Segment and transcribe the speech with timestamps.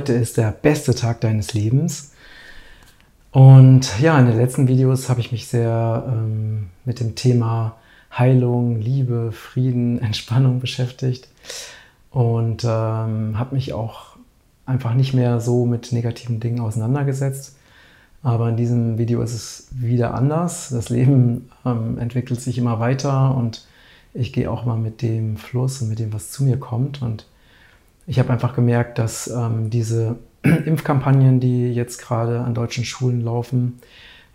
[0.00, 2.12] Heute ist der beste Tag deines Lebens.
[3.32, 7.76] Und ja, in den letzten Videos habe ich mich sehr ähm, mit dem Thema
[8.10, 11.28] Heilung, Liebe, Frieden, Entspannung beschäftigt
[12.10, 14.16] und ähm, habe mich auch
[14.64, 17.58] einfach nicht mehr so mit negativen Dingen auseinandergesetzt.
[18.22, 20.70] Aber in diesem Video ist es wieder anders.
[20.70, 23.66] Das Leben ähm, entwickelt sich immer weiter und
[24.14, 27.02] ich gehe auch mal mit dem Fluss und mit dem, was zu mir kommt.
[27.02, 27.26] Und
[28.06, 33.80] ich habe einfach gemerkt, dass ähm, diese Impfkampagnen, die jetzt gerade an deutschen Schulen laufen,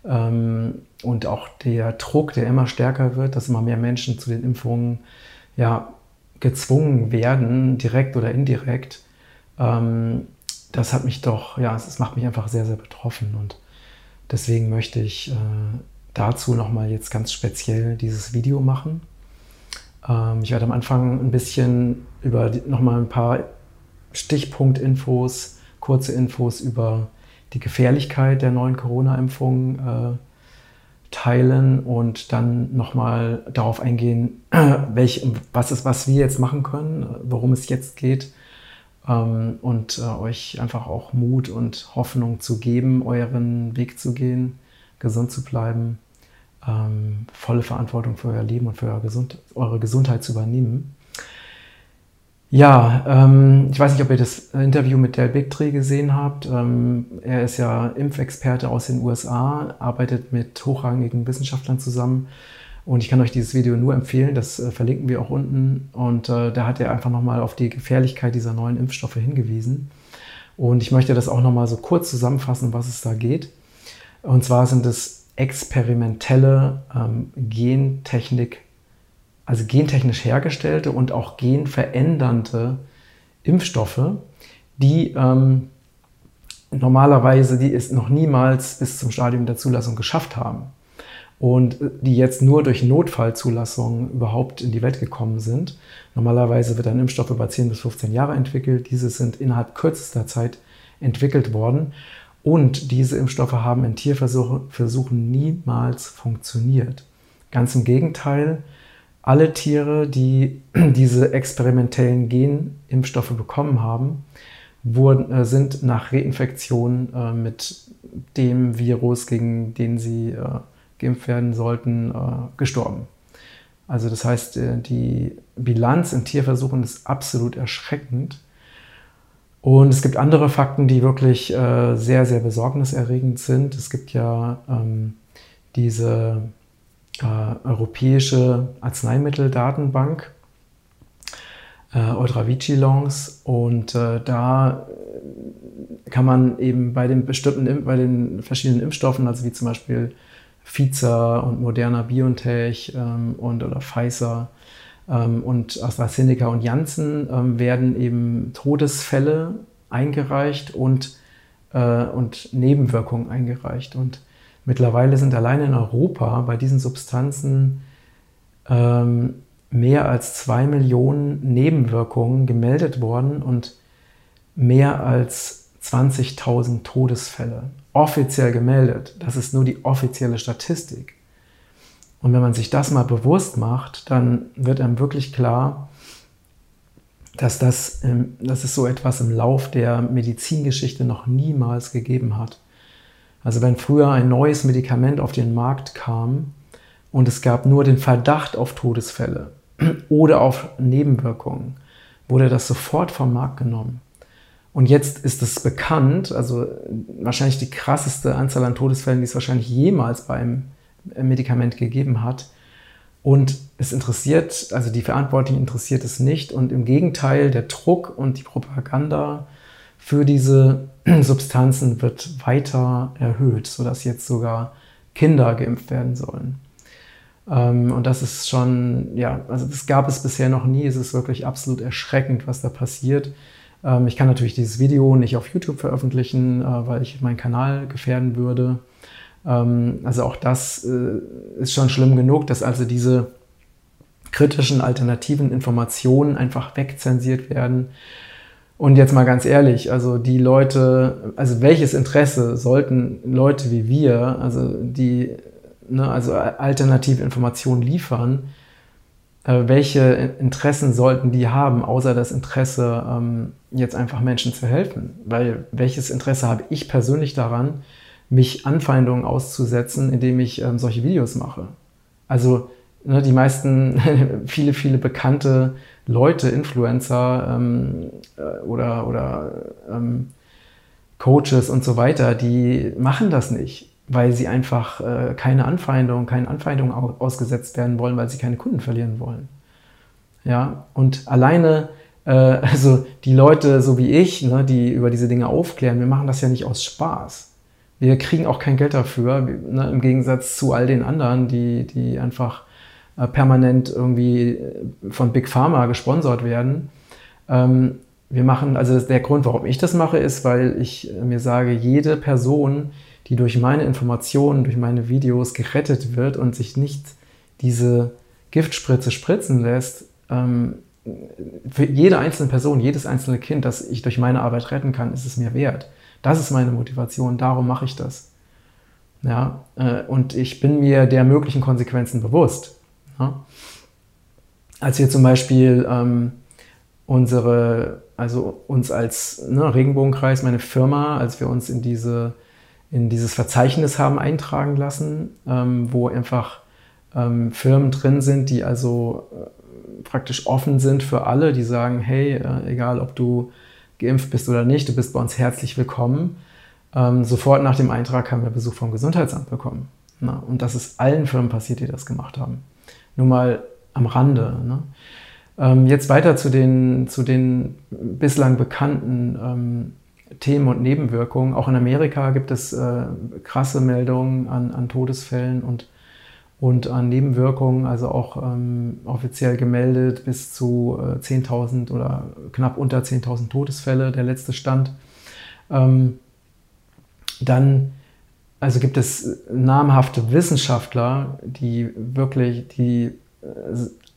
[0.06, 4.44] ähm, und auch der Druck, der immer stärker wird, dass immer mehr Menschen zu den
[4.44, 5.00] Impfungen
[5.56, 5.92] ja,
[6.40, 9.02] gezwungen werden, direkt oder indirekt,
[9.58, 10.28] ähm,
[10.72, 13.34] das hat mich doch, ja, es macht mich einfach sehr, sehr betroffen.
[13.38, 13.58] Und
[14.30, 15.34] deswegen möchte ich äh,
[16.14, 19.00] dazu nochmal jetzt ganz speziell dieses Video machen.
[20.08, 23.44] Ähm, ich werde am Anfang ein bisschen über nochmal ein paar
[24.16, 27.08] Stichpunktinfos, kurze Infos über
[27.52, 30.18] die Gefährlichkeit der neuen Corona-Impfung äh,
[31.10, 34.42] teilen und dann nochmal darauf eingehen,
[34.94, 38.32] welch, was ist, was wir jetzt machen können, worum es jetzt geht
[39.06, 44.58] ähm, und äh, euch einfach auch Mut und Hoffnung zu geben, euren Weg zu gehen,
[44.98, 45.98] gesund zu bleiben,
[46.66, 50.94] ähm, volle Verantwortung für euer Leben und für eure, Gesund eure Gesundheit zu übernehmen.
[52.50, 56.46] Ja, ähm, ich weiß nicht, ob ihr das Interview mit Del Bigtree gesehen habt.
[56.46, 62.28] Ähm, er ist ja Impfexperte aus den USA, arbeitet mit hochrangigen Wissenschaftlern zusammen.
[62.84, 65.88] Und ich kann euch dieses Video nur empfehlen, das äh, verlinken wir auch unten.
[65.92, 69.90] Und äh, da hat er einfach nochmal auf die Gefährlichkeit dieser neuen Impfstoffe hingewiesen.
[70.56, 73.50] Und ich möchte das auch nochmal so kurz zusammenfassen, was es da geht.
[74.22, 78.60] Und zwar sind es experimentelle ähm, Gentechnik
[79.46, 82.78] also gentechnisch hergestellte und auch genverändernde
[83.44, 84.00] Impfstoffe,
[84.76, 85.68] die ähm,
[86.70, 90.64] normalerweise, die es noch niemals bis zum Stadium der Zulassung geschafft haben
[91.38, 95.78] und die jetzt nur durch Notfallzulassung überhaupt in die Welt gekommen sind.
[96.14, 98.90] Normalerweise wird ein Impfstoff über 10 bis 15 Jahre entwickelt.
[98.90, 100.58] Diese sind innerhalb kürzester Zeit
[101.00, 101.92] entwickelt worden.
[102.42, 107.04] Und diese Impfstoffe haben in Tierversuchen niemals funktioniert.
[107.50, 108.62] Ganz im Gegenteil,
[109.26, 114.24] alle Tiere, die diese experimentellen Genimpfstoffe bekommen haben,
[114.82, 117.90] wurden, äh, sind nach Reinfektion äh, mit
[118.36, 120.60] dem Virus, gegen den sie äh,
[120.98, 122.14] geimpft werden sollten, äh,
[122.56, 123.08] gestorben.
[123.88, 128.40] Also das heißt, äh, die Bilanz in Tierversuchen ist absolut erschreckend.
[129.60, 133.74] Und es gibt andere Fakten, die wirklich äh, sehr, sehr besorgniserregend sind.
[133.74, 135.14] Es gibt ja ähm,
[135.74, 136.42] diese
[137.22, 140.30] äh, europäische Arzneimitteldatenbank,
[141.94, 143.40] äh, Eudravigilance.
[143.44, 144.86] Und äh, da
[146.10, 150.12] kann man eben bei den bestimmten, bei den verschiedenen Impfstoffen, also wie zum Beispiel
[150.64, 154.48] Pfizer und Moderna BioNTech ähm, und oder Pfizer
[155.08, 159.54] ähm, und AstraZeneca und Janssen ähm, werden eben Todesfälle
[159.90, 161.16] eingereicht und,
[161.72, 163.94] äh, und Nebenwirkungen eingereicht.
[163.94, 164.20] Und
[164.66, 167.82] Mittlerweile sind allein in Europa bei diesen Substanzen
[168.68, 173.76] ähm, mehr als zwei Millionen Nebenwirkungen gemeldet worden und
[174.56, 179.14] mehr als 20.000 Todesfälle offiziell gemeldet.
[179.20, 181.14] Das ist nur die offizielle Statistik.
[182.20, 185.88] Und wenn man sich das mal bewusst macht, dann wird einem wirklich klar,
[187.36, 188.00] dass, das,
[188.40, 192.58] dass es so etwas im Lauf der Medizingeschichte noch niemals gegeben hat.
[193.46, 196.52] Also wenn früher ein neues Medikament auf den Markt kam
[197.12, 199.52] und es gab nur den Verdacht auf Todesfälle
[200.08, 201.76] oder auf Nebenwirkungen,
[202.26, 204.00] wurde das sofort vom Markt genommen.
[204.72, 206.66] Und jetzt ist es bekannt, also
[207.20, 210.64] wahrscheinlich die krasseste Anzahl an Todesfällen, die es wahrscheinlich jemals bei einem
[211.22, 212.48] Medikament gegeben hat.
[213.22, 216.50] Und es interessiert, also die Verantwortlichen interessiert es nicht.
[216.50, 219.46] Und im Gegenteil, der Druck und die Propaganda
[220.06, 220.86] für diese
[221.22, 224.72] Substanzen wird weiter erhöht, sodass jetzt sogar
[225.16, 226.60] Kinder geimpft werden sollen.
[227.50, 230.86] Ähm, und das ist schon, ja, also das gab es bisher noch nie.
[230.86, 233.32] Es ist wirklich absolut erschreckend, was da passiert.
[233.82, 237.88] Ähm, ich kann natürlich dieses Video nicht auf YouTube veröffentlichen, äh, weil ich meinen Kanal
[237.88, 238.78] gefährden würde.
[239.44, 241.18] Ähm, also auch das äh,
[241.58, 243.32] ist schon schlimm genug, dass also diese
[244.30, 247.88] kritischen alternativen Informationen einfach wegzensiert werden
[248.78, 254.38] und jetzt mal ganz ehrlich, also die Leute, also welches Interesse sollten Leute wie wir,
[254.40, 255.30] also die,
[255.88, 258.50] ne, also alternative Informationen liefern,
[259.44, 265.20] äh, welche Interessen sollten die haben, außer das Interesse, ähm, jetzt einfach Menschen zu helfen?
[265.24, 267.82] Weil welches Interesse habe ich persönlich daran,
[268.28, 271.68] mich Anfeindungen auszusetzen, indem ich ähm, solche Videos mache?
[272.28, 272.70] Also
[273.06, 274.00] die meisten,
[274.46, 275.74] viele, viele bekannte
[276.06, 279.52] Leute, Influencer ähm, äh, oder, oder
[279.90, 280.28] ähm,
[281.18, 286.48] Coaches und so weiter, die machen das nicht, weil sie einfach äh, keine Anfeindung, keine
[286.48, 289.48] Anfeindung ausgesetzt werden wollen, weil sie keine Kunden verlieren wollen.
[290.44, 291.88] Ja, und alleine,
[292.24, 296.26] äh, also die Leute, so wie ich, ne, die über diese Dinge aufklären, wir machen
[296.26, 297.52] das ja nicht aus Spaß.
[297.98, 302.18] Wir kriegen auch kein Geld dafür, ne, im Gegensatz zu all den anderen, die, die
[302.18, 302.66] einfach
[303.16, 306.90] permanent irgendwie äh, von Big Pharma gesponsert werden.
[307.48, 307.96] Ähm,
[308.28, 312.16] wir machen, also der Grund, warum ich das mache, ist, weil ich mir sage, jede
[312.16, 312.90] Person,
[313.28, 317.06] die durch meine Informationen, durch meine Videos gerettet wird und sich nicht
[317.60, 318.12] diese
[318.50, 320.74] Giftspritze spritzen lässt, ähm,
[321.70, 325.24] für jede einzelne Person, jedes einzelne Kind, das ich durch meine Arbeit retten kann, ist
[325.24, 325.88] es mir wert.
[326.22, 328.32] Das ist meine Motivation, darum mache ich das.
[329.22, 332.75] Ja, äh, und ich bin mir der möglichen Konsequenzen bewusst.
[333.18, 333.44] Ja.
[334.80, 336.32] Als wir zum Beispiel ähm,
[337.06, 342.34] unsere, also uns als ne, Regenbogenkreis, meine Firma, als wir uns in, diese,
[342.90, 346.60] in dieses Verzeichnis haben eintragen lassen, ähm, wo einfach
[347.14, 352.34] ähm, Firmen drin sind, die also äh, praktisch offen sind für alle, die sagen, hey,
[352.34, 353.52] äh, egal ob du
[353.98, 356.36] geimpft bist oder nicht, du bist bei uns herzlich willkommen.
[356.94, 359.88] Ähm, sofort nach dem Eintrag haben wir Besuch vom Gesundheitsamt bekommen.
[360.20, 362.62] Na, und das ist allen Firmen passiert, die das gemacht haben.
[363.16, 363.62] Nur mal
[363.94, 364.56] am Rande.
[364.64, 364.82] Ne?
[365.58, 369.92] Ähm, jetzt weiter zu den, zu den bislang bekannten ähm,
[370.40, 371.54] Themen und Nebenwirkungen.
[371.54, 373.04] Auch in Amerika gibt es äh,
[373.42, 375.88] krasse Meldungen an, an Todesfällen und,
[376.60, 382.98] und an Nebenwirkungen, also auch ähm, offiziell gemeldet bis zu äh, 10.000 oder knapp unter
[382.98, 384.92] 10.000 Todesfälle, der letzte Stand.
[385.70, 386.18] Ähm,
[387.40, 387.92] dann
[388.66, 393.46] also gibt es namhafte Wissenschaftler, die wirklich, die äh,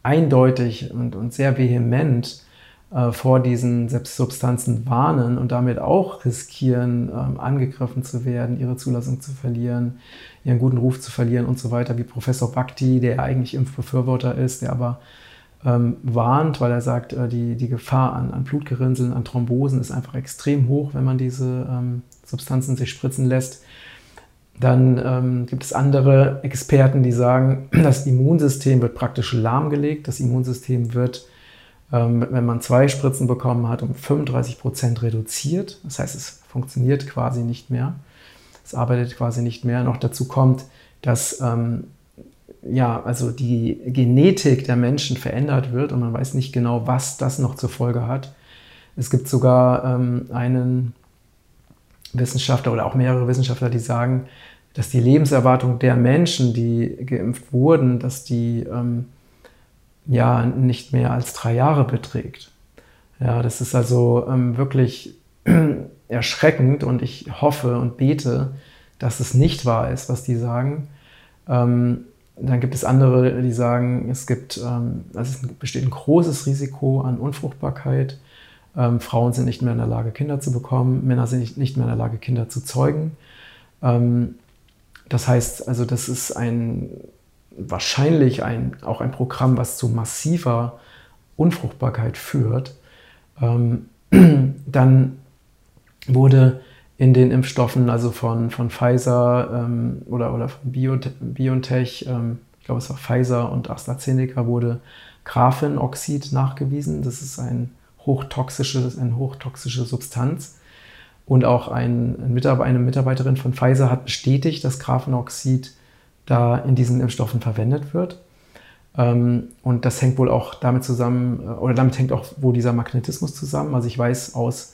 [0.01, 2.41] eindeutig und, und sehr vehement
[2.91, 9.21] äh, vor diesen Substanzen warnen und damit auch riskieren, ähm, angegriffen zu werden, ihre Zulassung
[9.21, 9.99] zu verlieren,
[10.43, 14.63] ihren guten Ruf zu verlieren und so weiter, wie Professor Bhakti, der eigentlich Impfbefürworter ist,
[14.63, 14.99] der aber
[15.63, 19.91] ähm, warnt, weil er sagt, äh, die, die Gefahr an, an Blutgerinnseln, an Thrombosen ist
[19.91, 23.61] einfach extrem hoch, wenn man diese ähm, Substanzen sich spritzen lässt.
[24.59, 30.07] Dann ähm, gibt es andere Experten, die sagen, das Immunsystem wird praktisch lahmgelegt.
[30.07, 31.25] Das Immunsystem wird,
[31.93, 35.79] ähm, wenn man zwei Spritzen bekommen hat, um 35 Prozent reduziert.
[35.83, 37.95] Das heißt, es funktioniert quasi nicht mehr.
[38.65, 39.83] Es arbeitet quasi nicht mehr.
[39.83, 40.65] Noch dazu kommt,
[41.01, 41.85] dass ähm,
[42.61, 47.39] ja, also die Genetik der Menschen verändert wird und man weiß nicht genau, was das
[47.39, 48.33] noch zur Folge hat.
[48.97, 50.93] Es gibt sogar ähm, einen
[52.13, 54.25] Wissenschaftler oder auch mehrere Wissenschaftler, die sagen,
[54.73, 59.05] dass die Lebenserwartung der Menschen, die geimpft wurden, dass die ähm,
[60.05, 62.51] ja nicht mehr als drei Jahre beträgt.
[63.19, 65.15] Ja, das ist also ähm, wirklich
[66.07, 68.51] erschreckend und ich hoffe und bete,
[68.97, 70.87] dass es nicht wahr ist, was die sagen.
[71.47, 72.05] Ähm,
[72.41, 77.01] dann gibt es andere, die sagen, es gibt, ähm, also es besteht ein großes Risiko
[77.01, 78.17] an Unfruchtbarkeit.
[78.77, 81.05] Ähm, Frauen sind nicht mehr in der Lage, Kinder zu bekommen.
[81.05, 83.17] Männer sind nicht mehr in der Lage, Kinder zu zeugen.
[83.81, 84.35] Ähm,
[85.09, 86.89] das heißt, also das ist ein
[87.57, 90.79] wahrscheinlich ein, auch ein Programm, was zu massiver
[91.35, 92.75] Unfruchtbarkeit führt.
[93.41, 93.89] Ähm,
[94.65, 95.19] dann
[96.07, 96.61] wurde
[96.97, 100.71] in den Impfstoffen, also von, von Pfizer ähm, oder, oder von
[101.19, 104.79] BioNTech, ähm, ich glaube es war Pfizer und AstraZeneca, wurde
[105.23, 107.01] Graphenoxid nachgewiesen.
[107.01, 107.71] Das ist ein
[108.05, 110.58] hochtoxisches, eine hochtoxische Substanz.
[111.29, 115.75] Und auch ein Mitarbeiter, eine Mitarbeiterin von Pfizer hat bestätigt, dass Graphenoxid
[116.25, 118.19] da in diesen Impfstoffen verwendet wird.
[118.97, 122.73] Ähm, und das hängt wohl auch damit zusammen, äh, oder damit hängt auch wohl dieser
[122.73, 123.75] Magnetismus zusammen.
[123.75, 124.73] Also ich weiß aus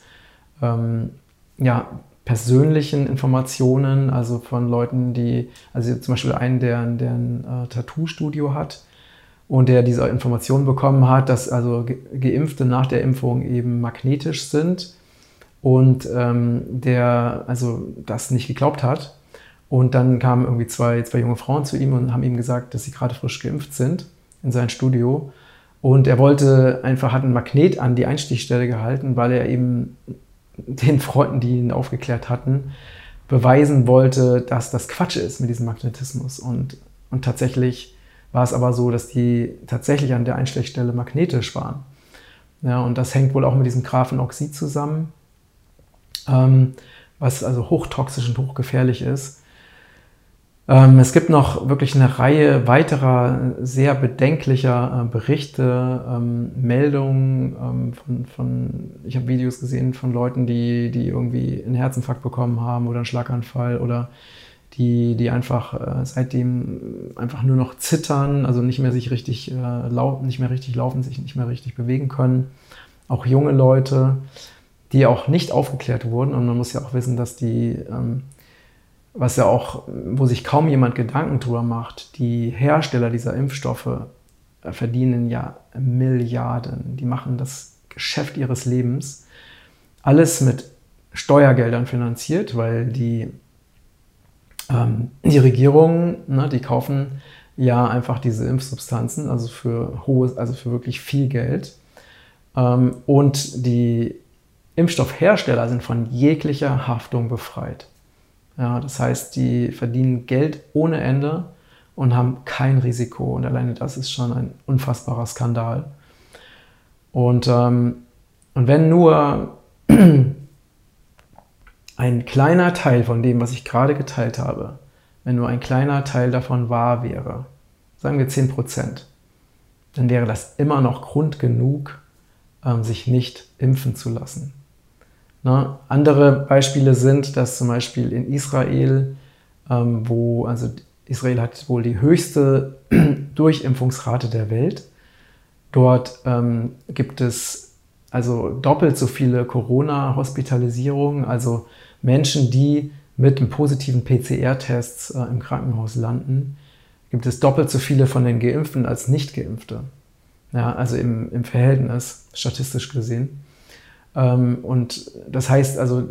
[0.61, 1.09] ähm,
[1.57, 1.87] ja,
[2.23, 8.53] persönlichen Informationen, also von Leuten, die, also zum Beispiel einen, der, der ein äh, Tattoo-Studio
[8.53, 8.81] hat
[9.49, 11.85] und der diese Informationen bekommen hat, dass also
[12.17, 14.95] Geimpfte nach der Impfung eben magnetisch sind
[15.65, 19.15] und ähm, der also das nicht geglaubt hat.
[19.67, 22.83] Und dann kamen irgendwie zwei, zwei junge Frauen zu ihm und haben ihm gesagt, dass
[22.83, 24.05] sie gerade frisch geimpft sind
[24.43, 25.33] in sein Studio.
[25.81, 29.97] Und er wollte einfach, hat einen Magnet an die Einstichstelle gehalten, weil er eben
[30.55, 32.73] den Freunden, die ihn aufgeklärt hatten,
[33.27, 36.37] beweisen wollte, dass das Quatsch ist mit diesem Magnetismus.
[36.37, 36.77] Und,
[37.09, 37.95] und tatsächlich
[38.33, 41.79] war es aber so, dass die tatsächlich an der Einschlechstelle magnetisch waren.
[42.61, 45.11] Ja, und das hängt wohl auch mit diesem Graphenoxid zusammen,
[46.27, 49.41] was also hochtoxisch und hochgefährlich ist.
[50.67, 57.93] Ähm, es gibt noch wirklich eine Reihe weiterer sehr bedenklicher äh, Berichte, ähm, Meldungen ähm,
[57.93, 62.87] von, von, ich habe Videos gesehen von Leuten, die, die irgendwie einen Herzinfarkt bekommen haben
[62.87, 64.09] oder einen Schlaganfall oder
[64.73, 69.87] die, die einfach äh, seitdem einfach nur noch zittern, also nicht mehr sich richtig äh,
[69.87, 72.47] laufen, nicht mehr richtig laufen, sich nicht mehr richtig bewegen können.
[73.07, 74.17] Auch junge Leute,
[74.91, 76.33] die auch nicht aufgeklärt wurden.
[76.33, 78.23] Und man muss ja auch wissen, dass die ähm,
[79.15, 83.87] was ja auch, wo sich kaum jemand Gedanken drüber macht, die Hersteller dieser Impfstoffe
[84.61, 86.97] äh, verdienen ja Milliarden.
[86.97, 89.25] Die machen das Geschäft ihres Lebens.
[90.01, 90.69] Alles mit
[91.13, 93.29] Steuergeldern finanziert, weil die,
[94.69, 97.21] ähm, die Regierungen, ne, die kaufen
[97.55, 101.77] ja einfach diese Impfsubstanzen, also für hohes, also für wirklich viel Geld.
[102.57, 104.15] Ähm, und die
[104.75, 107.87] Impfstoffhersteller sind von jeglicher Haftung befreit.
[108.57, 111.45] Ja, das heißt, die verdienen Geld ohne Ende
[111.95, 113.35] und haben kein Risiko.
[113.35, 115.85] Und alleine das ist schon ein unfassbarer Skandal.
[117.11, 117.97] Und, ähm,
[118.53, 119.57] und wenn nur
[121.97, 124.79] ein kleiner Teil von dem, was ich gerade geteilt habe,
[125.23, 127.45] wenn nur ein kleiner Teil davon wahr wäre,
[127.97, 129.07] sagen wir 10 Prozent,
[129.93, 131.99] dann wäre das immer noch Grund genug,
[132.63, 134.53] ähm, sich nicht impfen zu lassen.
[135.45, 135.77] Ne?
[135.87, 139.15] Andere Beispiele sind, dass zum Beispiel in Israel,
[139.69, 140.71] ähm, wo, also
[141.05, 142.77] Israel hat wohl die höchste
[143.35, 144.85] Durchimpfungsrate der Welt.
[145.71, 147.73] Dort ähm, gibt es
[148.09, 151.67] also doppelt so viele Corona-Hospitalisierungen, also
[152.01, 156.57] Menschen, die mit einem positiven PCR-Test äh, im Krankenhaus landen,
[157.11, 159.81] gibt es doppelt so viele von den Geimpften als Nicht-Geimpfte.
[160.53, 163.44] Ja, also im, im Verhältnis, statistisch gesehen.
[164.15, 166.03] Ähm, und das heißt also,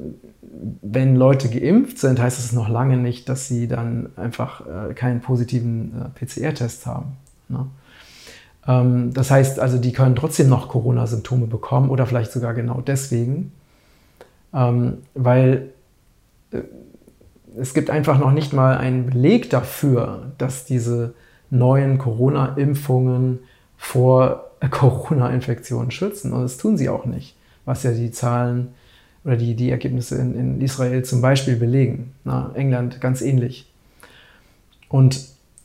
[0.82, 5.20] wenn Leute geimpft sind, heißt es noch lange nicht, dass sie dann einfach äh, keinen
[5.20, 7.16] positiven äh, PCR-Test haben.
[7.49, 7.66] Ne?
[8.66, 13.52] Ähm, das heißt also, die können trotzdem noch Corona-Symptome bekommen oder vielleicht sogar genau deswegen,
[14.52, 15.70] ähm, weil
[16.52, 16.61] äh,
[17.56, 21.14] es gibt einfach noch nicht mal einen Beleg dafür, dass diese
[21.50, 23.40] neuen Corona-Impfungen
[23.76, 26.32] vor Corona-Infektionen schützen.
[26.32, 28.68] Und das tun sie auch nicht was ja die Zahlen
[29.25, 32.12] oder die, die Ergebnisse in, in Israel zum Beispiel belegen.
[32.25, 33.71] Na, England ganz ähnlich.
[34.88, 35.21] Und,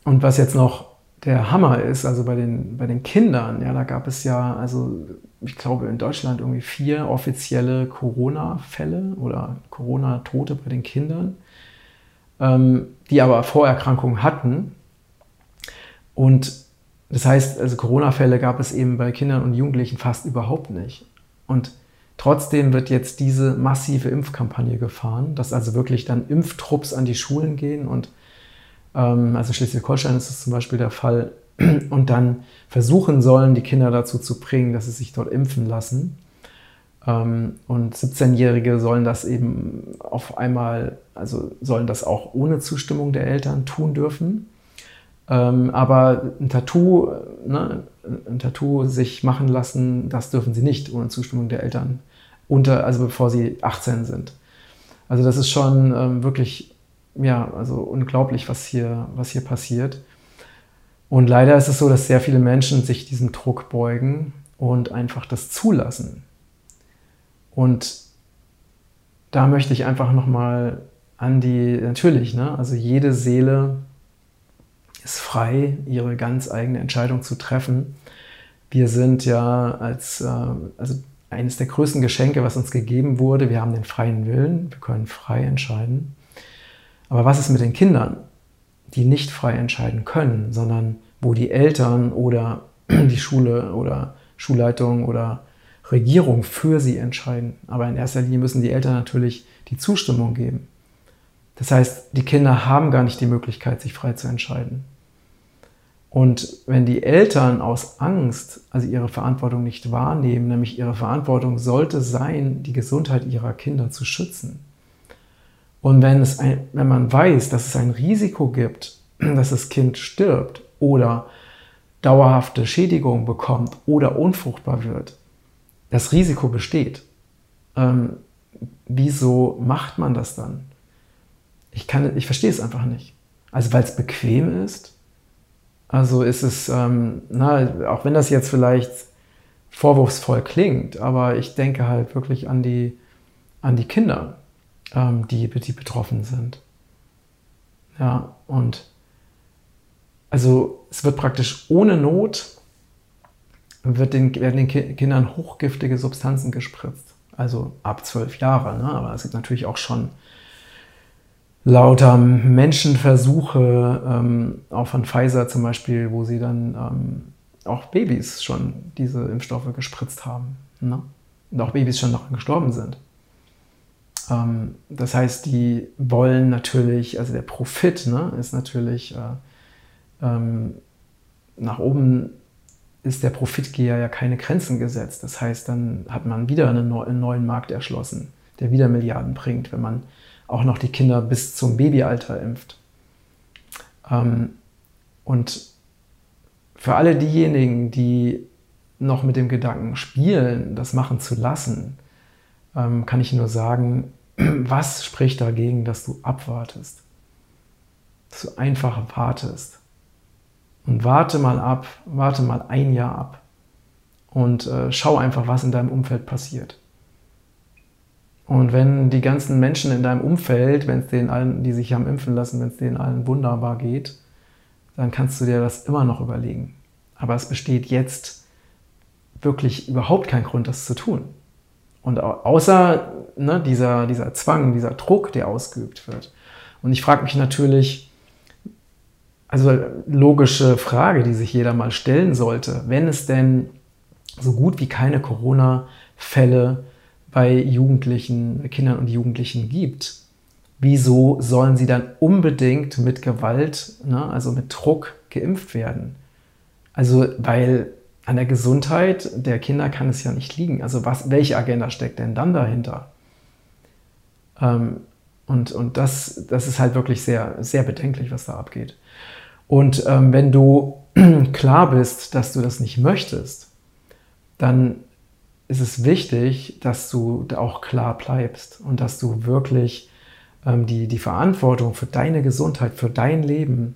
[0.05, 0.89] und was jetzt noch
[1.25, 5.05] der Hammer ist, also bei den, bei den Kindern, ja, da gab es ja, also
[5.41, 11.35] ich glaube in Deutschland irgendwie vier offizielle Corona-Fälle oder Corona-Tote bei den Kindern,
[12.39, 14.75] ähm, die aber Vorerkrankungen hatten.
[16.15, 16.65] Und
[17.09, 21.05] das heißt, also Corona-Fälle gab es eben bei Kindern und Jugendlichen fast überhaupt nicht.
[21.47, 21.71] Und
[22.19, 27.55] Trotzdem wird jetzt diese massive Impfkampagne gefahren, dass also wirklich dann Impftrupps an die Schulen
[27.55, 28.09] gehen und
[28.93, 31.31] ähm, also Schleswig-Holstein ist es zum Beispiel der Fall
[31.89, 36.17] und dann versuchen sollen, die Kinder dazu zu bringen, dass sie sich dort impfen lassen.
[37.07, 43.27] Ähm, und 17-Jährige sollen das eben auf einmal, also sollen das auch ohne Zustimmung der
[43.27, 44.49] Eltern tun dürfen.
[45.29, 47.13] Ähm, aber ein Tattoo,
[47.47, 47.83] ne,
[48.29, 52.01] ein Tattoo sich machen lassen, das dürfen sie nicht ohne Zustimmung der Eltern
[52.49, 54.33] unter, also bevor sie 18 sind.
[55.07, 56.75] Also das ist schon ähm, wirklich,
[57.15, 60.01] ja, also unglaublich, was hier, was hier passiert.
[61.09, 65.25] Und leider ist es so, dass sehr viele Menschen sich diesem Druck beugen und einfach
[65.25, 66.23] das zulassen.
[67.51, 68.01] Und
[69.31, 70.81] da möchte ich einfach nochmal
[71.17, 73.77] an die, natürlich, ne, also jede Seele
[75.03, 77.95] ist frei, ihre ganz eigene Entscheidung zu treffen.
[78.71, 80.27] Wir sind ja als, äh,
[80.77, 80.95] also
[81.29, 83.49] eines der größten Geschenke, was uns gegeben wurde.
[83.49, 86.15] Wir haben den freien Willen, wir können frei entscheiden.
[87.07, 88.17] Aber was ist mit den Kindern,
[88.93, 95.43] die nicht frei entscheiden können, sondern wo die Eltern oder die Schule oder Schulleitung oder
[95.91, 97.55] Regierung für sie entscheiden?
[97.67, 100.67] Aber in erster Linie müssen die Eltern natürlich die Zustimmung geben.
[101.55, 104.85] Das heißt, die Kinder haben gar nicht die Möglichkeit, sich frei zu entscheiden.
[106.09, 112.01] Und wenn die Eltern aus Angst also ihre Verantwortung nicht wahrnehmen, nämlich ihre Verantwortung sollte
[112.01, 114.59] sein, die Gesundheit ihrer Kinder zu schützen.
[115.81, 119.97] Und wenn, es ein, wenn man weiß, dass es ein Risiko gibt, dass das Kind
[119.97, 121.27] stirbt oder
[122.01, 125.15] dauerhafte Schädigung bekommt oder unfruchtbar wird,
[125.89, 127.03] das Risiko besteht.
[127.75, 128.17] Ähm,
[128.87, 130.65] wieso macht man das dann?
[131.71, 133.13] Ich, kann, ich verstehe es einfach nicht.
[133.51, 134.95] Also weil es bequem ist,
[135.89, 138.91] Also ist es, ähm, na, auch wenn das jetzt vielleicht
[139.71, 142.97] vorwurfsvoll klingt, aber ich denke halt wirklich an die,
[143.61, 144.37] an die Kinder,
[144.93, 146.61] ähm, die, die betroffen sind.
[147.99, 148.85] Ja, und
[150.29, 152.59] also es wird praktisch ohne Not
[153.83, 157.15] wird den, werden den Kindern hochgiftige Substanzen gespritzt.
[157.35, 158.77] Also ab zwölf Jahre.
[158.77, 158.83] Ne?
[158.83, 160.09] Aber es gibt natürlich auch schon
[161.63, 167.21] lauter Menschenversuche, ähm, auch von Pfizer zum Beispiel, wo sie dann ähm,
[167.65, 170.57] auch Babys schon diese Impfstoffe gespritzt haben.
[170.79, 171.01] Ne?
[171.51, 172.97] Und auch Babys schon daran gestorben sind.
[174.29, 180.75] Ähm, das heißt, die wollen natürlich, also der Profit ne, ist natürlich äh, ähm,
[181.57, 182.31] nach oben
[183.03, 185.23] ist der Profitgeher ja keine Grenzen gesetzt.
[185.23, 189.81] Das heißt, dann hat man wieder einen, neuen Markt erschlossen, der wieder Milliarden bringt, wenn
[189.81, 190.03] man
[190.49, 192.77] auch noch die Kinder bis zum Babyalter impft.
[194.09, 194.51] Ähm,
[195.23, 195.67] und
[196.75, 198.47] für alle diejenigen, die
[198.97, 201.97] noch mit dem Gedanken spielen, das machen zu lassen,
[202.75, 207.03] ähm, kann ich nur sagen, was spricht dagegen, dass du abwartest?
[208.29, 209.79] Dass du einfach wartest.
[210.85, 213.41] Und warte mal ab, warte mal ein Jahr ab.
[214.27, 216.79] Und äh, schau einfach, was in deinem Umfeld passiert.
[218.49, 222.07] Und wenn die ganzen Menschen in deinem Umfeld, wenn es denen allen, die sich haben
[222.07, 224.15] impfen lassen, wenn es denen allen wunderbar geht,
[224.97, 226.73] dann kannst du dir das immer noch überlegen.
[227.13, 228.45] Aber es besteht jetzt
[229.39, 231.25] wirklich überhaupt kein Grund, das zu tun.
[232.01, 236.33] Und außer ne, dieser, dieser Zwang, dieser Druck, der ausgeübt wird.
[236.81, 238.09] Und ich frage mich natürlich,
[239.47, 239.77] also
[240.07, 243.69] logische Frage, die sich jeder mal stellen sollte, wenn es denn
[244.41, 246.83] so gut wie keine Corona-Fälle
[247.31, 250.15] bei Jugendlichen, Kindern und Jugendlichen gibt,
[250.79, 256.15] wieso sollen sie dann unbedingt mit Gewalt, ne, also mit Druck geimpft werden?
[256.93, 257.93] Also, weil
[258.25, 260.81] an der Gesundheit der Kinder kann es ja nicht liegen.
[260.81, 263.11] Also, was, welche Agenda steckt denn dann dahinter?
[264.59, 265.01] Ähm,
[265.45, 268.97] und und das, das ist halt wirklich sehr, sehr bedenklich, was da abgeht.
[269.67, 270.97] Und ähm, wenn du
[271.53, 273.69] klar bist, dass du das nicht möchtest,
[274.57, 274.97] dann
[275.69, 280.09] ist es wichtig, dass du auch klar bleibst und dass du wirklich
[280.65, 283.95] ähm, die, die Verantwortung für deine Gesundheit, für dein Leben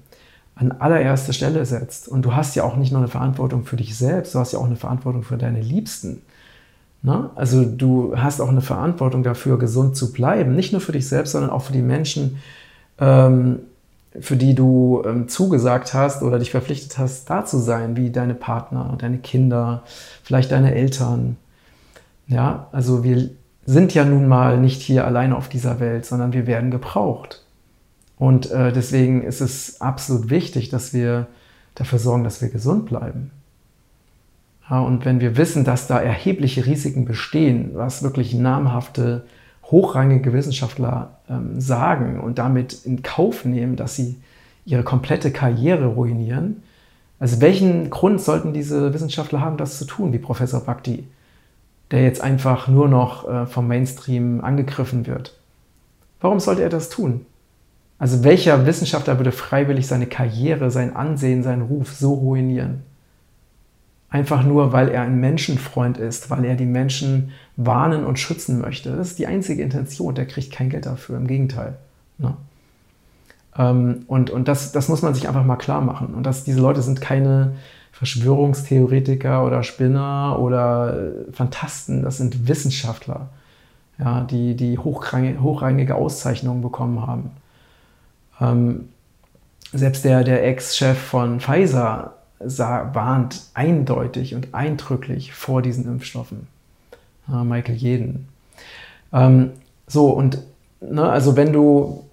[0.55, 2.07] an allererste Stelle setzt.
[2.07, 4.59] Und du hast ja auch nicht nur eine Verantwortung für dich selbst, du hast ja
[4.59, 6.21] auch eine Verantwortung für deine Liebsten.
[7.01, 7.31] Ne?
[7.33, 10.55] Also du hast auch eine Verantwortung dafür, gesund zu bleiben.
[10.55, 12.37] Nicht nur für dich selbst, sondern auch für die Menschen,
[12.99, 13.61] ähm,
[14.19, 18.35] für die du ähm, zugesagt hast oder dich verpflichtet hast, da zu sein, wie deine
[18.35, 19.81] Partner, deine Kinder,
[20.23, 21.37] vielleicht deine Eltern.
[22.27, 23.29] Ja, also wir
[23.65, 27.43] sind ja nun mal nicht hier alleine auf dieser Welt, sondern wir werden gebraucht.
[28.17, 31.27] Und äh, deswegen ist es absolut wichtig, dass wir
[31.75, 33.31] dafür sorgen, dass wir gesund bleiben.
[34.69, 39.25] Ja, und wenn wir wissen, dass da erhebliche Risiken bestehen, was wirklich namhafte,
[39.65, 44.21] hochrangige Wissenschaftler ähm, sagen und damit in Kauf nehmen, dass sie
[44.65, 46.63] ihre komplette Karriere ruinieren,
[47.19, 51.07] also welchen Grund sollten diese Wissenschaftler haben, das zu tun, wie Professor Bhakti?
[51.93, 55.37] Der jetzt einfach nur noch äh, vom Mainstream angegriffen wird.
[56.19, 57.27] Warum sollte er das tun?
[57.99, 62.81] Also welcher Wissenschaftler würde freiwillig seine Karriere, sein Ansehen, seinen Ruf so ruinieren?
[64.09, 68.95] Einfach nur, weil er ein Menschenfreund ist, weil er die Menschen warnen und schützen möchte.
[68.95, 70.15] Das ist die einzige Intention.
[70.15, 71.75] Der kriegt kein Geld dafür, im Gegenteil.
[72.17, 72.35] Ne?
[73.55, 76.15] Ähm, und und das, das muss man sich einfach mal klar machen.
[76.15, 77.53] Und dass diese Leute sind keine
[77.93, 83.29] Verschwörungstheoretiker oder Spinner oder äh, Fantasten, das sind Wissenschaftler,
[83.99, 87.31] ja, die, die hochrangige Auszeichnungen bekommen haben.
[88.41, 88.89] Ähm,
[89.71, 96.47] selbst der, der Ex-Chef von Pfizer sah, warnt eindeutig und eindrücklich vor diesen Impfstoffen.
[97.27, 98.27] Ja, Michael Jeden.
[99.13, 99.51] Ähm,
[99.87, 100.39] so, und
[100.81, 102.03] ne, also wenn du,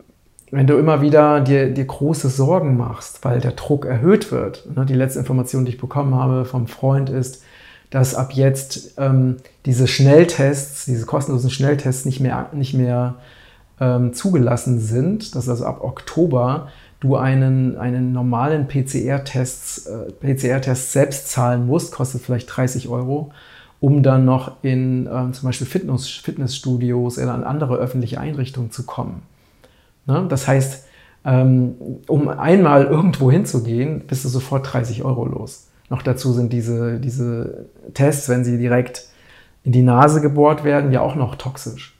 [0.50, 4.84] wenn du immer wieder dir, dir große Sorgen machst, weil der Druck erhöht wird, ne,
[4.84, 7.42] die letzte Information, die ich bekommen habe vom Freund ist,
[7.90, 9.36] dass ab jetzt ähm,
[9.66, 13.16] diese Schnelltests, diese kostenlosen Schnelltests nicht mehr, nicht mehr
[13.80, 16.68] ähm, zugelassen sind, dass also ab Oktober
[17.00, 23.32] du einen, einen normalen PCR-Test äh, PCR selbst zahlen musst, kostet vielleicht 30 Euro,
[23.80, 28.84] um dann noch in ähm, zum Beispiel Fitness, Fitnessstudios oder in andere öffentliche Einrichtungen zu
[28.84, 29.22] kommen.
[30.06, 30.26] Ne?
[30.28, 30.86] Das heißt,
[31.24, 31.74] ähm,
[32.06, 35.68] um einmal irgendwo hinzugehen, bist du sofort 30 Euro los.
[35.90, 39.08] Noch dazu sind diese, diese Tests, wenn sie direkt
[39.64, 41.98] in die Nase gebohrt werden, ja auch noch toxisch.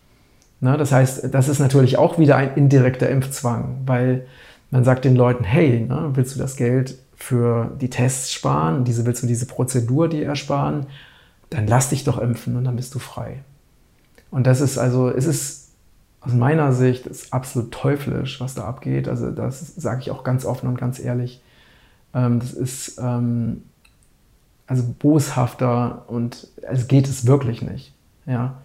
[0.61, 0.77] Ne?
[0.77, 4.27] Das heißt, das ist natürlich auch wieder ein indirekter Impfzwang, weil
[4.71, 9.05] man sagt den Leuten, hey, ne, willst du das Geld für die Tests sparen, diese
[9.05, 10.87] willst du diese Prozedur dir ersparen,
[11.51, 13.43] dann lass dich doch impfen und dann bist du frei.
[14.31, 15.60] Und das ist also, es ist
[16.21, 19.09] aus meiner Sicht ist absolut teuflisch, was da abgeht.
[19.09, 21.43] Also das sage ich auch ganz offen und ganz ehrlich.
[22.15, 23.63] Ähm, das ist ähm,
[24.67, 27.95] also boshafter und es geht es wirklich nicht.
[28.27, 28.59] Ja?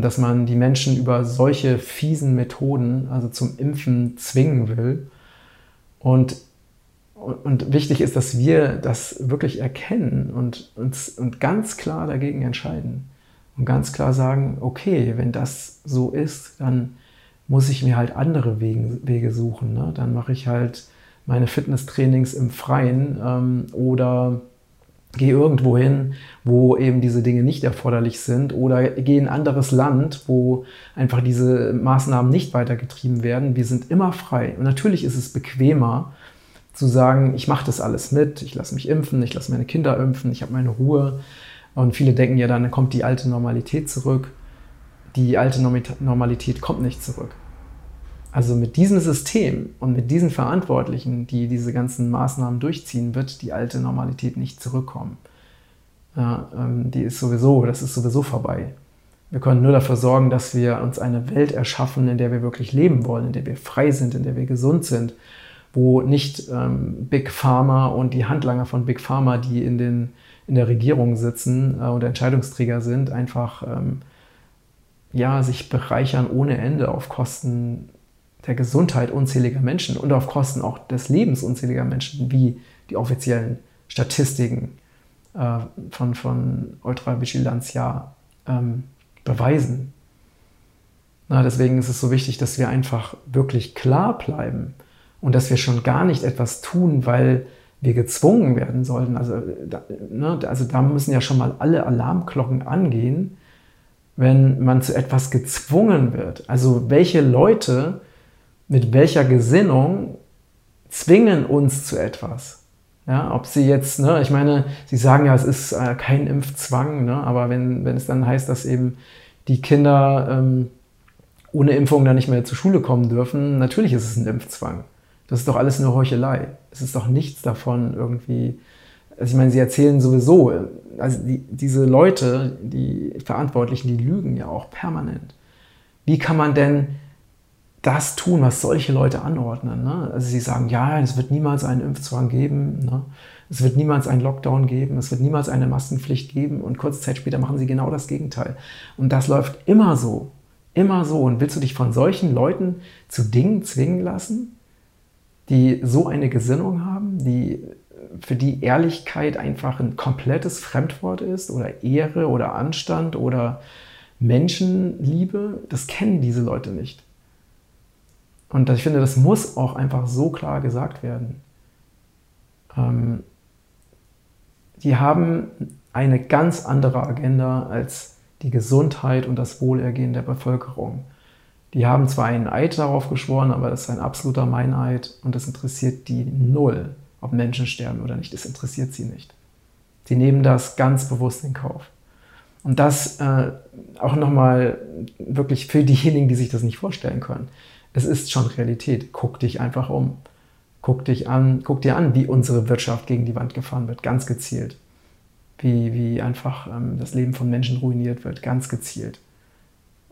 [0.00, 5.10] dass man die Menschen über solche fiesen Methoden, also zum Impfen zwingen will.
[5.98, 6.36] Und,
[7.14, 13.10] und wichtig ist, dass wir das wirklich erkennen und uns und ganz klar dagegen entscheiden.
[13.56, 16.96] Und ganz klar sagen, okay, wenn das so ist, dann
[17.48, 19.74] muss ich mir halt andere Wege, Wege suchen.
[19.74, 19.92] Ne?
[19.94, 20.84] Dann mache ich halt
[21.26, 24.40] meine Fitnesstrainings im Freien ähm, oder
[25.14, 29.70] Geh irgendwo hin, wo eben diese Dinge nicht erforderlich sind oder geh in ein anderes
[29.70, 30.64] Land, wo
[30.96, 33.54] einfach diese Maßnahmen nicht weitergetrieben werden.
[33.54, 34.54] Wir sind immer frei.
[34.56, 36.14] Und natürlich ist es bequemer
[36.72, 39.98] zu sagen, ich mache das alles mit, ich lasse mich impfen, ich lasse meine Kinder
[39.98, 41.20] impfen, ich habe meine Ruhe.
[41.74, 44.30] Und viele denken ja, dann kommt die alte Normalität zurück.
[45.16, 45.60] Die alte
[46.00, 47.34] Normalität kommt nicht zurück.
[48.30, 53.52] Also mit diesem System und mit diesen Verantwortlichen, die diese ganzen Maßnahmen durchziehen, wird die
[53.52, 55.18] alte Normalität nicht zurückkommen.
[56.16, 58.74] Ja, ähm, die ist sowieso, das ist sowieso vorbei.
[59.30, 62.72] Wir können nur dafür sorgen, dass wir uns eine Welt erschaffen, in der wir wirklich
[62.72, 65.14] leben wollen, in der wir frei sind, in der wir gesund sind,
[65.72, 70.12] wo nicht ähm, Big Pharma und die Handlanger von Big Pharma, die in, den,
[70.46, 74.02] in der Regierung sitzen äh, und Entscheidungsträger sind, einfach ähm,
[75.12, 77.90] ja, sich bereichern ohne Ende auf Kosten
[78.46, 83.58] der Gesundheit unzähliger Menschen und auf Kosten auch des Lebens unzähliger Menschen, wie die offiziellen
[83.88, 84.78] Statistiken
[85.34, 85.58] äh,
[85.90, 88.14] von, von Ultravigilanz ja
[88.46, 88.84] ähm,
[89.24, 89.92] beweisen.
[91.28, 94.74] Na, deswegen ist es so wichtig, dass wir einfach wirklich klar bleiben
[95.20, 97.46] und dass wir schon gar nicht etwas tun, weil
[97.82, 99.16] wir gezwungen werden sollten.
[99.16, 99.34] Also
[99.66, 103.36] da, ne, also da müssen ja schon mal alle Alarmglocken angehen,
[104.16, 106.48] wenn man zu etwas gezwungen wird.
[106.48, 108.00] Also welche Leute
[108.68, 110.16] mit welcher Gesinnung
[110.88, 112.60] zwingen uns zu etwas.
[113.06, 117.04] Ja, ob sie jetzt, ne, ich meine, sie sagen ja, es ist äh, kein Impfzwang,
[117.04, 118.96] ne, aber wenn, wenn es dann heißt, dass eben
[119.48, 120.70] die Kinder ähm,
[121.50, 124.84] ohne Impfung dann nicht mehr zur Schule kommen dürfen, natürlich ist es ein Impfzwang.
[125.32, 126.48] Das ist doch alles nur Heuchelei.
[126.70, 128.58] Es ist doch nichts davon irgendwie.
[129.18, 130.52] Also ich meine, sie erzählen sowieso,
[130.98, 135.34] also die, diese Leute, die Verantwortlichen, die lügen ja auch permanent.
[136.04, 136.88] Wie kann man denn
[137.80, 139.82] das tun, was solche Leute anordnen.
[139.84, 140.10] Ne?
[140.12, 143.02] Also sie sagen, ja, es wird niemals einen Impfzwang geben, ne?
[143.48, 147.16] es wird niemals einen Lockdown geben, es wird niemals eine Maskenpflicht geben und kurze Zeit
[147.16, 148.56] später machen sie genau das Gegenteil.
[148.98, 150.30] Und das läuft immer so,
[150.74, 151.22] immer so.
[151.22, 154.58] Und willst du dich von solchen Leuten zu Dingen zwingen lassen,
[155.52, 157.62] die so eine Gesinnung haben, die
[158.22, 163.60] für die Ehrlichkeit einfach ein komplettes Fremdwort ist oder Ehre oder Anstand oder
[164.18, 165.58] Menschenliebe?
[165.68, 167.02] Das kennen diese Leute nicht.
[168.48, 171.42] Und ich finde, das muss auch einfach so klar gesagt werden.
[172.74, 173.22] Ähm,
[174.76, 175.48] die haben
[175.92, 181.04] eine ganz andere Agenda als die Gesundheit und das Wohlergehen der Bevölkerung.
[181.74, 185.46] Die haben zwar einen Eid darauf geschworen, aber das ist ein absoluter Meineid und das
[185.46, 188.34] interessiert die null, ob Menschen sterben oder nicht.
[188.34, 189.32] Das interessiert sie nicht.
[190.04, 191.88] Sie nehmen das ganz bewusst in Kauf.
[192.64, 193.52] Und das äh,
[193.98, 194.78] auch nochmal
[195.18, 197.48] wirklich für diejenigen, die sich das nicht vorstellen können
[197.94, 199.12] es ist schon Realität.
[199.12, 200.18] Guck dich einfach um.
[200.80, 204.26] Guck dich an, guck dir an, wie unsere Wirtschaft gegen die Wand gefahren wird, ganz
[204.26, 204.76] gezielt.
[205.58, 209.20] Wie, wie einfach ähm, das Leben von Menschen ruiniert wird, ganz gezielt.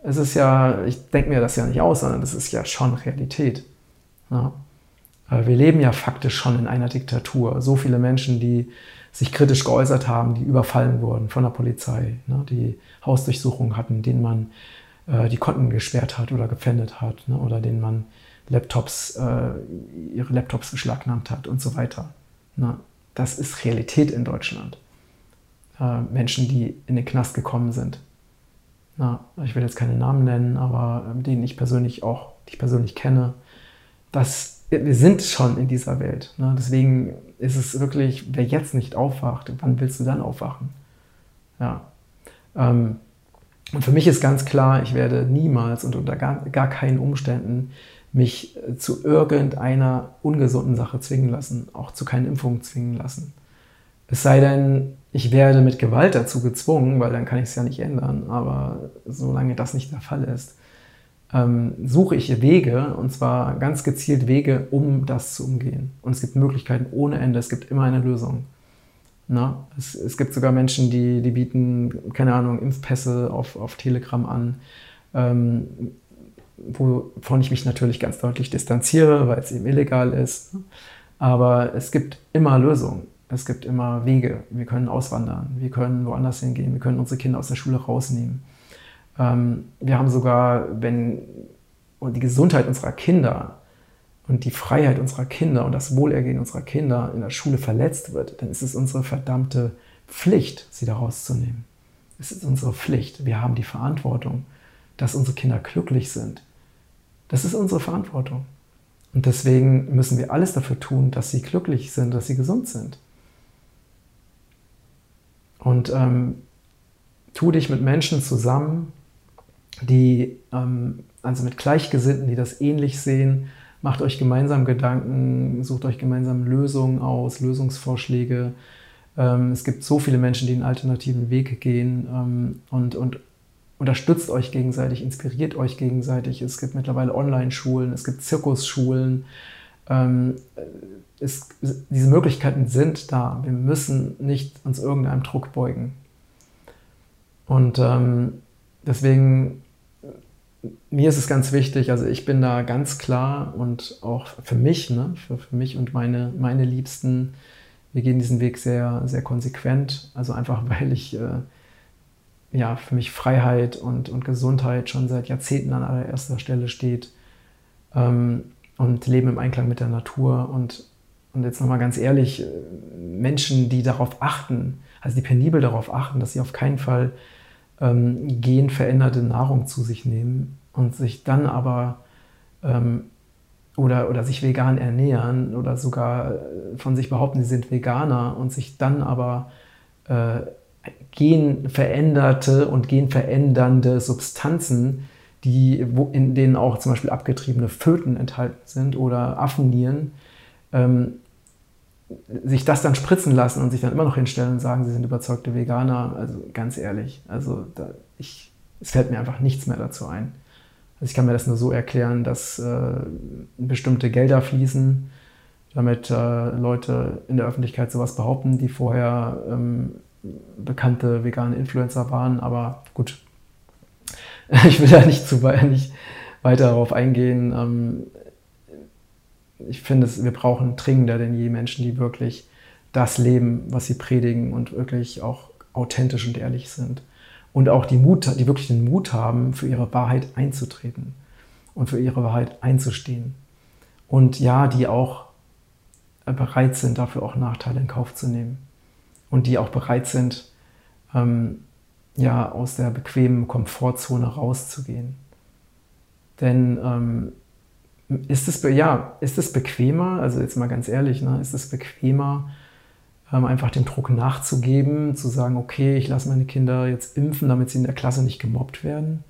[0.02, 2.94] Es ist ja, ich denke mir das ja nicht aus, sondern es ist ja schon
[2.94, 3.64] Realität.
[4.30, 4.52] Ja.
[5.30, 7.62] Wir leben ja faktisch schon in einer Diktatur.
[7.62, 8.68] So viele Menschen, die
[9.12, 14.22] sich kritisch geäußert haben, die überfallen wurden von der Polizei, ne, die Hausdurchsuchungen hatten, denen
[14.22, 14.50] man
[15.06, 18.06] äh, die Konten gesperrt hat oder gepfändet hat ne, oder denen man
[18.48, 19.50] Laptops, äh,
[20.14, 22.10] ihre Laptops beschlagnahmt hat und so weiter.
[22.56, 22.76] Ne.
[23.14, 24.78] Das ist Realität in Deutschland.
[25.78, 28.00] Äh, Menschen, die in den Knast gekommen sind.
[29.00, 32.58] Na, ich will jetzt keine Namen nennen, aber äh, denen ich persönlich auch, die ich
[32.58, 33.32] persönlich kenne,
[34.12, 36.34] das, wir sind schon in dieser Welt.
[36.36, 36.54] Ne?
[36.58, 40.68] Deswegen ist es wirklich, wer jetzt nicht aufwacht, wann willst du dann aufwachen?
[41.58, 41.80] Ja.
[42.54, 42.96] Ähm,
[43.72, 47.70] und für mich ist ganz klar, ich werde niemals und unter gar, gar keinen Umständen
[48.12, 53.32] mich äh, zu irgendeiner ungesunden Sache zwingen lassen, auch zu keinen Impfungen zwingen lassen.
[54.08, 57.62] Es sei denn, ich werde mit Gewalt dazu gezwungen, weil dann kann ich es ja
[57.62, 58.24] nicht ändern.
[58.28, 60.56] Aber solange das nicht der Fall ist,
[61.32, 65.92] ähm, suche ich Wege, und zwar ganz gezielt Wege, um das zu umgehen.
[66.02, 68.44] Und es gibt Möglichkeiten ohne Ende, es gibt immer eine Lösung.
[69.28, 74.26] Na, es, es gibt sogar Menschen, die, die bieten, keine Ahnung, Impfpässe auf, auf Telegram
[74.26, 74.56] an,
[75.14, 75.68] ähm,
[76.56, 80.56] wovon ich mich natürlich ganz deutlich distanziere, weil es eben illegal ist.
[81.18, 83.02] Aber es gibt immer Lösungen.
[83.32, 84.42] Es gibt immer Wege.
[84.50, 88.42] Wir können auswandern, wir können woanders hingehen, wir können unsere Kinder aus der Schule rausnehmen.
[89.18, 91.22] Ähm, wir haben sogar, wenn
[92.00, 93.58] die Gesundheit unserer Kinder
[94.26, 98.42] und die Freiheit unserer Kinder und das Wohlergehen unserer Kinder in der Schule verletzt wird,
[98.42, 99.72] dann ist es unsere verdammte
[100.08, 101.64] Pflicht, sie da rauszunehmen.
[102.18, 103.24] Es ist unsere Pflicht.
[103.24, 104.44] Wir haben die Verantwortung,
[104.96, 106.42] dass unsere Kinder glücklich sind.
[107.28, 108.44] Das ist unsere Verantwortung.
[109.14, 112.98] Und deswegen müssen wir alles dafür tun, dass sie glücklich sind, dass sie gesund sind.
[115.60, 116.36] Und ähm,
[117.34, 118.92] tu dich mit Menschen zusammen,
[119.82, 123.48] die, ähm, also mit Gleichgesinnten, die das ähnlich sehen,
[123.82, 128.52] macht euch gemeinsam Gedanken, sucht euch gemeinsam Lösungen aus, Lösungsvorschläge.
[129.16, 133.20] Ähm, es gibt so viele Menschen, die einen alternativen Weg gehen ähm, und, und
[133.78, 136.42] unterstützt euch gegenseitig, inspiriert euch gegenseitig.
[136.42, 139.24] Es gibt mittlerweile Online-Schulen, es gibt Zirkusschulen.
[139.88, 140.36] Ähm,
[141.18, 143.40] es, diese Möglichkeiten sind da.
[143.42, 145.92] Wir müssen nicht uns irgendeinem Druck beugen.
[147.46, 148.34] Und ähm,
[148.86, 149.62] deswegen
[150.90, 154.90] mir ist es ganz wichtig, also ich bin da ganz klar und auch für mich,
[154.90, 157.34] ne, für, für mich und meine, meine Liebsten,
[157.92, 160.10] wir gehen diesen Weg sehr, sehr konsequent.
[160.14, 161.40] Also einfach, weil ich, äh,
[162.52, 167.10] ja, für mich Freiheit und, und Gesundheit schon seit Jahrzehnten an allererster Stelle steht
[167.94, 170.48] ähm, und Leben im Einklang mit der Natur.
[170.48, 170.84] Und,
[171.34, 172.46] und jetzt nochmal ganz ehrlich, äh,
[172.98, 177.12] Menschen, die darauf achten, also die penibel darauf achten, dass sie auf keinen Fall
[177.78, 181.98] ähm, genveränderte Nahrung zu sich nehmen und sich dann aber
[182.62, 183.04] ähm,
[183.76, 186.38] oder, oder sich vegan ernähren oder sogar äh,
[186.78, 189.50] von sich behaupten, sie sind Veganer und sich dann aber
[190.08, 190.40] äh,
[191.10, 195.06] genveränderte und genverändernde Substanzen,
[195.44, 200.12] die, wo, in denen auch zum Beispiel abgetriebene Föten enthalten sind oder Affennieren,
[200.72, 201.14] ähm,
[202.44, 205.04] sich das dann spritzen lassen und sich dann immer noch hinstellen und sagen, sie sind
[205.04, 210.06] überzeugte Veganer, also ganz ehrlich, also da, ich, es fällt mir einfach nichts mehr dazu
[210.06, 210.32] ein.
[211.00, 212.92] Also ich kann mir das nur so erklären, dass äh,
[213.56, 215.10] bestimmte Gelder fließen,
[215.72, 219.92] damit äh, Leute in der Öffentlichkeit sowas behaupten, die vorher ähm,
[220.58, 222.40] bekannte vegane Influencer waren.
[222.40, 223.18] Aber gut,
[224.66, 225.92] ich will da nicht zu nicht
[226.42, 227.52] weiter darauf eingehen.
[227.52, 228.06] Ähm,
[229.68, 232.48] ich finde, wir brauchen dringender denn je Menschen, die wirklich
[232.92, 237.02] das leben, was sie predigen und wirklich auch authentisch und ehrlich sind.
[237.52, 241.14] Und auch die, Mut, die wirklich den Mut haben, für ihre Wahrheit einzutreten
[241.74, 243.34] und für ihre Wahrheit einzustehen.
[244.08, 245.26] Und ja, die auch
[246.24, 248.58] bereit sind, dafür auch Nachteile in Kauf zu nehmen.
[249.30, 250.50] Und die auch bereit sind,
[251.14, 251.60] ähm,
[252.16, 255.14] ja, aus der bequemen Komfortzone rauszugehen.
[256.40, 257.32] Denn ähm,
[258.28, 262.50] ist es, ja, ist es bequemer, also jetzt mal ganz ehrlich, ne, ist es bequemer,
[263.32, 267.70] ähm, einfach dem Druck nachzugeben, zu sagen, okay, ich lasse meine Kinder jetzt impfen, damit
[267.70, 269.24] sie in der Klasse nicht gemobbt werden?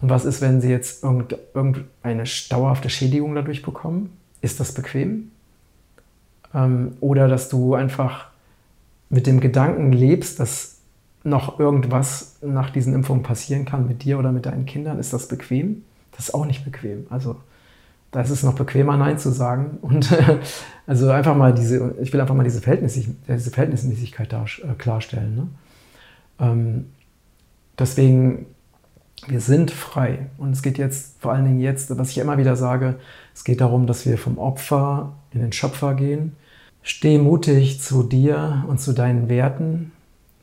[0.00, 4.10] Und was ist, wenn sie jetzt irgendeine dauerhafte Schädigung dadurch bekommen?
[4.40, 5.32] Ist das bequem?
[6.54, 8.28] Ähm, oder dass du einfach
[9.10, 10.77] mit dem Gedanken lebst, dass
[11.28, 15.28] noch irgendwas nach diesen Impfungen passieren kann mit dir oder mit deinen Kindern, ist das
[15.28, 15.84] bequem?
[16.12, 17.06] Das ist auch nicht bequem.
[17.10, 17.36] Also
[18.10, 19.78] da ist es noch bequemer, Nein zu sagen.
[19.82, 20.14] Und
[20.86, 25.36] also einfach mal diese, ich will einfach mal diese, Verhältnismäßig, diese Verhältnismäßigkeit da, äh, klarstellen.
[25.36, 25.48] Ne?
[26.40, 26.86] Ähm,
[27.78, 28.46] deswegen,
[29.26, 30.26] wir sind frei.
[30.38, 32.96] Und es geht jetzt, vor allen Dingen jetzt, was ich immer wieder sage,
[33.34, 36.36] es geht darum, dass wir vom Opfer in den Schöpfer gehen.
[36.82, 39.92] Steh mutig zu dir und zu deinen Werten.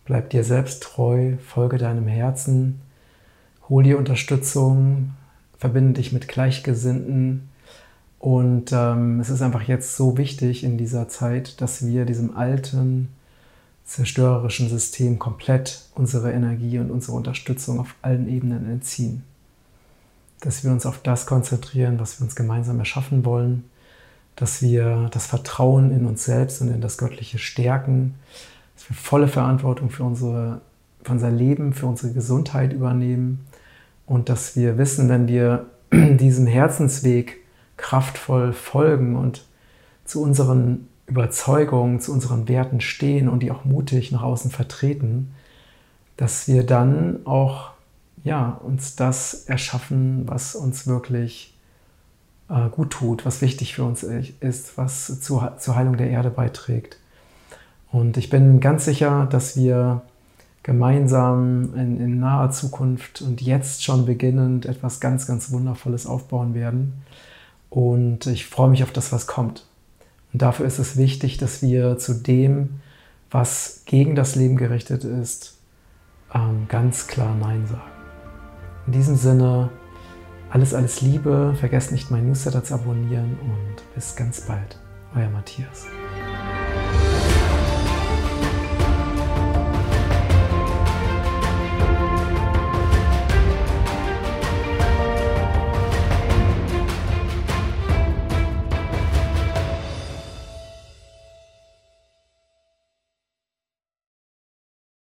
[0.06, 2.82] Bleib dir selbst treu, folge deinem Herzen,
[3.68, 5.14] hol dir Unterstützung,
[5.58, 7.50] verbinde dich mit Gleichgesinnten,
[8.26, 13.10] und ähm, es ist einfach jetzt so wichtig in dieser Zeit, dass wir diesem alten,
[13.84, 19.24] zerstörerischen System komplett unsere Energie und unsere Unterstützung auf allen Ebenen entziehen.
[20.42, 23.66] Dass wir uns auf das konzentrieren, was wir uns gemeinsam erschaffen wollen,
[24.36, 28.16] dass wir das Vertrauen in uns selbst und in das Göttliche stärken,
[28.76, 30.62] dass wir volle Verantwortung für, unsere,
[31.04, 33.46] für unser Leben, für unsere Gesundheit übernehmen
[34.06, 37.38] und dass wir wissen, wenn wir diesem Herzensweg
[37.78, 39.46] kraftvoll folgen und
[40.06, 45.34] zu unseren Überzeugungen, zu unseren Werten stehen und die auch mutig nach außen vertreten,
[46.18, 47.72] dass wir dann auch
[48.24, 51.56] ja, uns das erschaffen, was uns wirklich
[52.50, 56.98] äh, gut tut, was wichtig für uns ist, was zu, zur Heilung der Erde beiträgt.
[57.96, 60.02] Und ich bin ganz sicher, dass wir
[60.64, 67.06] gemeinsam in, in naher Zukunft und jetzt schon beginnend etwas ganz, ganz Wundervolles aufbauen werden.
[67.70, 69.66] Und ich freue mich auf das, was kommt.
[70.34, 72.82] Und dafür ist es wichtig, dass wir zu dem,
[73.32, 75.58] was gegen das Leben gerichtet ist,
[76.34, 77.82] ähm, ganz klar Nein sagen.
[78.88, 79.70] In diesem Sinne,
[80.50, 81.56] alles, alles Liebe.
[81.58, 84.82] Vergesst nicht, mein Newsletter zu abonnieren und bis ganz bald.
[85.16, 85.86] Euer Matthias.